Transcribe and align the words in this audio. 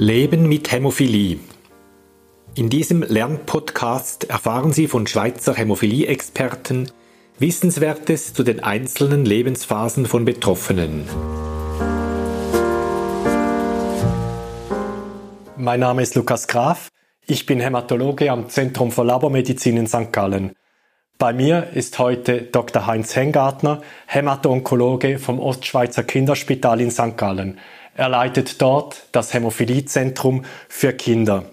Leben 0.00 0.48
mit 0.48 0.70
Hämophilie. 0.70 1.40
In 2.54 2.70
diesem 2.70 3.02
Lernpodcast 3.02 4.30
erfahren 4.30 4.72
Sie 4.72 4.86
von 4.86 5.08
Schweizer 5.08 5.54
Hämophilie-Experten 5.54 6.92
Wissenswertes 7.40 8.32
zu 8.32 8.44
den 8.44 8.62
einzelnen 8.62 9.24
Lebensphasen 9.24 10.06
von 10.06 10.24
Betroffenen. 10.24 11.02
Mein 15.56 15.80
Name 15.80 16.02
ist 16.02 16.14
Lukas 16.14 16.46
Graf. 16.46 16.90
Ich 17.26 17.44
bin 17.44 17.58
Hämatologe 17.58 18.30
am 18.30 18.48
Zentrum 18.48 18.92
für 18.92 19.02
Labormedizin 19.02 19.78
in 19.78 19.88
St. 19.88 20.12
Gallen. 20.12 20.52
Bei 21.18 21.32
mir 21.32 21.70
ist 21.74 21.98
heute 21.98 22.42
Dr. 22.42 22.86
Heinz 22.86 23.16
Hengartner, 23.16 23.82
Hämato-Onkologe 24.06 25.18
vom 25.18 25.40
Ostschweizer 25.40 26.04
Kinderspital 26.04 26.80
in 26.80 26.92
St. 26.92 27.16
Gallen. 27.16 27.58
Er 27.98 28.08
leitet 28.08 28.62
dort 28.62 29.08
das 29.10 29.34
Hämophiliezentrum 29.34 30.44
für 30.68 30.92
Kinder. 30.92 31.46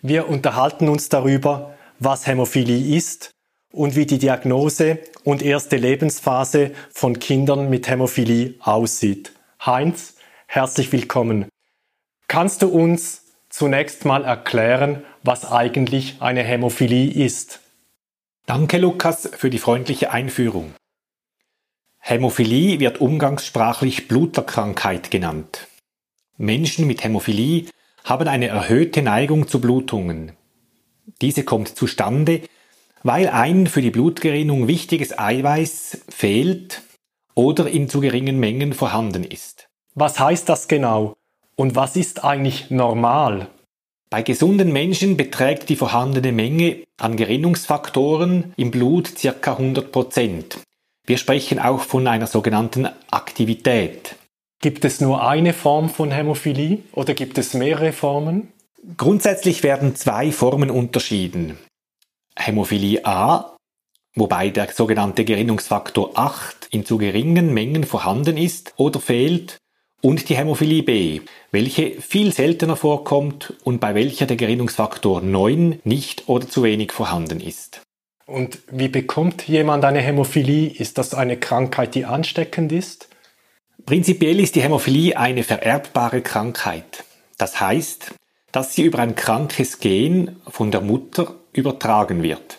Wir 0.00 0.26
unterhalten 0.26 0.88
uns 0.88 1.10
darüber, 1.10 1.74
was 1.98 2.26
Hämophilie 2.26 2.96
ist 2.96 3.32
und 3.70 3.94
wie 3.94 4.06
die 4.06 4.16
Diagnose 4.16 4.98
und 5.24 5.42
erste 5.42 5.76
Lebensphase 5.76 6.70
von 6.90 7.18
Kindern 7.18 7.68
mit 7.68 7.86
Hämophilie 7.86 8.54
aussieht. 8.60 9.32
Heinz, 9.60 10.14
herzlich 10.46 10.90
willkommen. 10.90 11.50
Kannst 12.28 12.62
du 12.62 12.68
uns 12.68 13.26
zunächst 13.50 14.06
mal 14.06 14.24
erklären, 14.24 15.04
was 15.22 15.52
eigentlich 15.52 16.16
eine 16.20 16.44
Hämophilie 16.44 17.12
ist? 17.26 17.60
Danke, 18.46 18.78
Lukas, 18.78 19.28
für 19.36 19.50
die 19.50 19.58
freundliche 19.58 20.12
Einführung. 20.12 20.72
Hämophilie 21.98 22.80
wird 22.80 23.00
umgangssprachlich 23.00 24.08
Bluterkrankheit 24.08 25.10
genannt. 25.10 25.66
Menschen 26.36 26.86
mit 26.86 27.04
Hämophilie 27.04 27.66
haben 28.04 28.28
eine 28.28 28.48
erhöhte 28.48 29.02
Neigung 29.02 29.48
zu 29.48 29.60
Blutungen. 29.60 30.32
Diese 31.20 31.44
kommt 31.44 31.68
zustande, 31.68 32.42
weil 33.02 33.28
ein 33.28 33.66
für 33.66 33.82
die 33.82 33.90
Blutgerinnung 33.90 34.68
wichtiges 34.68 35.18
Eiweiß 35.18 36.04
fehlt 36.08 36.82
oder 37.34 37.68
in 37.68 37.88
zu 37.88 38.00
geringen 38.00 38.38
Mengen 38.38 38.72
vorhanden 38.72 39.24
ist. 39.24 39.68
Was 39.94 40.18
heißt 40.18 40.48
das 40.48 40.68
genau? 40.68 41.16
Und 41.56 41.74
was 41.76 41.96
ist 41.96 42.24
eigentlich 42.24 42.70
normal? 42.70 43.48
Bei 44.10 44.22
gesunden 44.22 44.72
Menschen 44.72 45.16
beträgt 45.16 45.68
die 45.68 45.76
vorhandene 45.76 46.32
Menge 46.32 46.84
an 46.96 47.16
Gerinnungsfaktoren 47.16 48.54
im 48.56 48.70
Blut 48.70 49.12
ca. 49.20 49.52
100 49.52 49.92
Prozent. 49.92 50.58
Wir 51.08 51.16
sprechen 51.16 51.58
auch 51.58 51.80
von 51.80 52.06
einer 52.06 52.26
sogenannten 52.26 52.86
Aktivität. 53.10 54.16
Gibt 54.60 54.84
es 54.84 55.00
nur 55.00 55.26
eine 55.26 55.54
Form 55.54 55.88
von 55.88 56.10
Hämophilie 56.10 56.80
oder 56.92 57.14
gibt 57.14 57.38
es 57.38 57.54
mehrere 57.54 57.92
Formen? 57.92 58.52
Grundsätzlich 58.98 59.62
werden 59.62 59.96
zwei 59.96 60.32
Formen 60.32 60.70
unterschieden. 60.70 61.56
Hämophilie 62.36 63.06
A, 63.06 63.56
wobei 64.16 64.50
der 64.50 64.70
sogenannte 64.70 65.24
Gerinnungsfaktor 65.24 66.10
8 66.14 66.68
in 66.72 66.84
zu 66.84 66.98
geringen 66.98 67.54
Mengen 67.54 67.84
vorhanden 67.84 68.36
ist 68.36 68.74
oder 68.76 69.00
fehlt, 69.00 69.56
und 70.02 70.28
die 70.28 70.36
Hämophilie 70.36 70.82
B, 70.82 71.22
welche 71.52 72.02
viel 72.02 72.34
seltener 72.34 72.76
vorkommt 72.76 73.54
und 73.64 73.80
bei 73.80 73.94
welcher 73.94 74.26
der 74.26 74.36
Gerinnungsfaktor 74.36 75.22
9 75.22 75.80
nicht 75.84 76.28
oder 76.28 76.46
zu 76.46 76.62
wenig 76.64 76.92
vorhanden 76.92 77.40
ist. 77.40 77.80
Und 78.28 78.58
wie 78.70 78.88
bekommt 78.88 79.48
jemand 79.48 79.86
eine 79.86 80.00
Hämophilie? 80.00 80.68
Ist 80.68 80.98
das 80.98 81.14
eine 81.14 81.38
Krankheit, 81.38 81.94
die 81.94 82.04
ansteckend 82.04 82.72
ist? 82.72 83.08
Prinzipiell 83.86 84.38
ist 84.38 84.54
die 84.54 84.60
Hämophilie 84.60 85.16
eine 85.16 85.42
vererbbare 85.42 86.20
Krankheit. 86.20 87.04
Das 87.38 87.58
heißt, 87.58 88.12
dass 88.52 88.74
sie 88.74 88.82
über 88.82 88.98
ein 88.98 89.14
krankes 89.14 89.80
Gen 89.80 90.36
von 90.46 90.70
der 90.70 90.82
Mutter 90.82 91.36
übertragen 91.54 92.22
wird. 92.22 92.58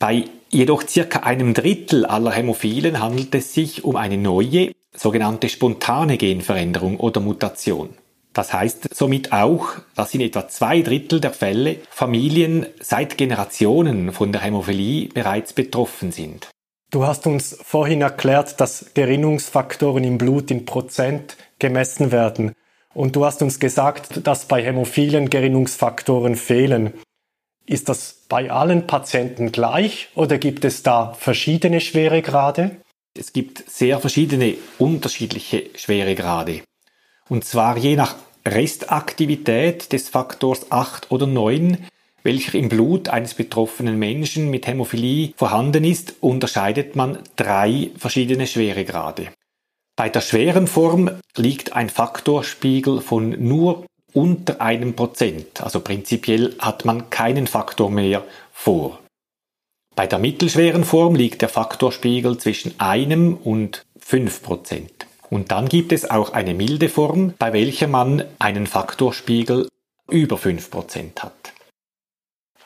Bei 0.00 0.24
jedoch 0.50 0.82
circa 0.82 1.20
einem 1.20 1.54
Drittel 1.54 2.06
aller 2.06 2.32
Hämophilen 2.32 3.00
handelt 3.00 3.36
es 3.36 3.54
sich 3.54 3.84
um 3.84 3.94
eine 3.94 4.18
neue, 4.18 4.72
sogenannte 4.92 5.48
spontane 5.48 6.18
Genveränderung 6.18 6.98
oder 6.98 7.20
Mutation. 7.20 7.90
Das 8.34 8.52
heißt 8.52 8.94
somit 8.94 9.32
auch, 9.32 9.68
dass 9.94 10.12
in 10.12 10.20
etwa 10.20 10.48
zwei 10.48 10.82
Drittel 10.82 11.20
der 11.20 11.32
Fälle 11.32 11.78
Familien 11.88 12.66
seit 12.80 13.16
Generationen 13.16 14.12
von 14.12 14.32
der 14.32 14.42
Hämophilie 14.42 15.08
bereits 15.08 15.52
betroffen 15.52 16.10
sind. 16.10 16.48
Du 16.90 17.06
hast 17.06 17.26
uns 17.26 17.56
vorhin 17.62 18.02
erklärt, 18.02 18.60
dass 18.60 18.92
Gerinnungsfaktoren 18.94 20.04
im 20.04 20.18
Blut 20.18 20.50
in 20.50 20.64
Prozent 20.64 21.36
gemessen 21.58 22.12
werden. 22.12 22.52
Und 22.92 23.16
du 23.16 23.24
hast 23.24 23.40
uns 23.40 23.58
gesagt, 23.58 24.26
dass 24.26 24.46
bei 24.46 24.62
Hämophilen 24.62 25.30
Gerinnungsfaktoren 25.30 26.36
fehlen. 26.36 26.92
Ist 27.66 27.88
das 27.88 28.24
bei 28.28 28.50
allen 28.50 28.86
Patienten 28.86 29.52
gleich 29.52 30.08
oder 30.14 30.38
gibt 30.38 30.64
es 30.64 30.82
da 30.82 31.14
verschiedene 31.14 31.80
Schweregrade? 31.80 32.76
Es 33.16 33.32
gibt 33.32 33.68
sehr 33.70 34.00
verschiedene 34.00 34.56
unterschiedliche 34.78 35.70
Schweregrade. 35.76 36.62
Und 37.28 37.44
zwar 37.44 37.76
je 37.78 37.96
nach 37.96 38.16
Restaktivität 38.46 39.92
des 39.92 40.10
Faktors 40.10 40.70
8 40.70 41.10
oder 41.10 41.26
9, 41.26 41.78
welcher 42.22 42.58
im 42.58 42.68
Blut 42.68 43.08
eines 43.08 43.34
betroffenen 43.34 43.98
Menschen 43.98 44.50
mit 44.50 44.66
Hämophilie 44.66 45.32
vorhanden 45.36 45.84
ist, 45.84 46.16
unterscheidet 46.20 46.94
man 46.94 47.18
drei 47.36 47.90
verschiedene 47.96 48.46
Schweregrade. 48.46 49.28
Bei 49.96 50.08
der 50.08 50.20
schweren 50.20 50.66
Form 50.66 51.10
liegt 51.36 51.74
ein 51.74 51.88
Faktorspiegel 51.88 53.00
von 53.00 53.30
nur 53.30 53.86
unter 54.12 54.60
einem 54.60 54.94
Prozent, 54.94 55.60
also 55.60 55.80
prinzipiell 55.80 56.54
hat 56.58 56.84
man 56.84 57.10
keinen 57.10 57.46
Faktor 57.46 57.90
mehr 57.90 58.24
vor. 58.52 59.00
Bei 59.96 60.06
der 60.06 60.18
mittelschweren 60.18 60.84
Form 60.84 61.14
liegt 61.14 61.42
der 61.42 61.48
Faktorspiegel 61.48 62.38
zwischen 62.38 62.78
einem 62.80 63.34
und 63.34 63.84
fünf 63.98 64.42
Prozent. 64.42 65.03
Und 65.34 65.50
dann 65.50 65.68
gibt 65.68 65.90
es 65.90 66.08
auch 66.08 66.32
eine 66.32 66.54
milde 66.54 66.88
Form, 66.88 67.34
bei 67.40 67.52
welcher 67.52 67.88
man 67.88 68.22
einen 68.38 68.68
Faktorspiegel 68.68 69.68
über 70.08 70.38
fünf 70.38 70.70
Prozent 70.70 71.24
hat. 71.24 71.52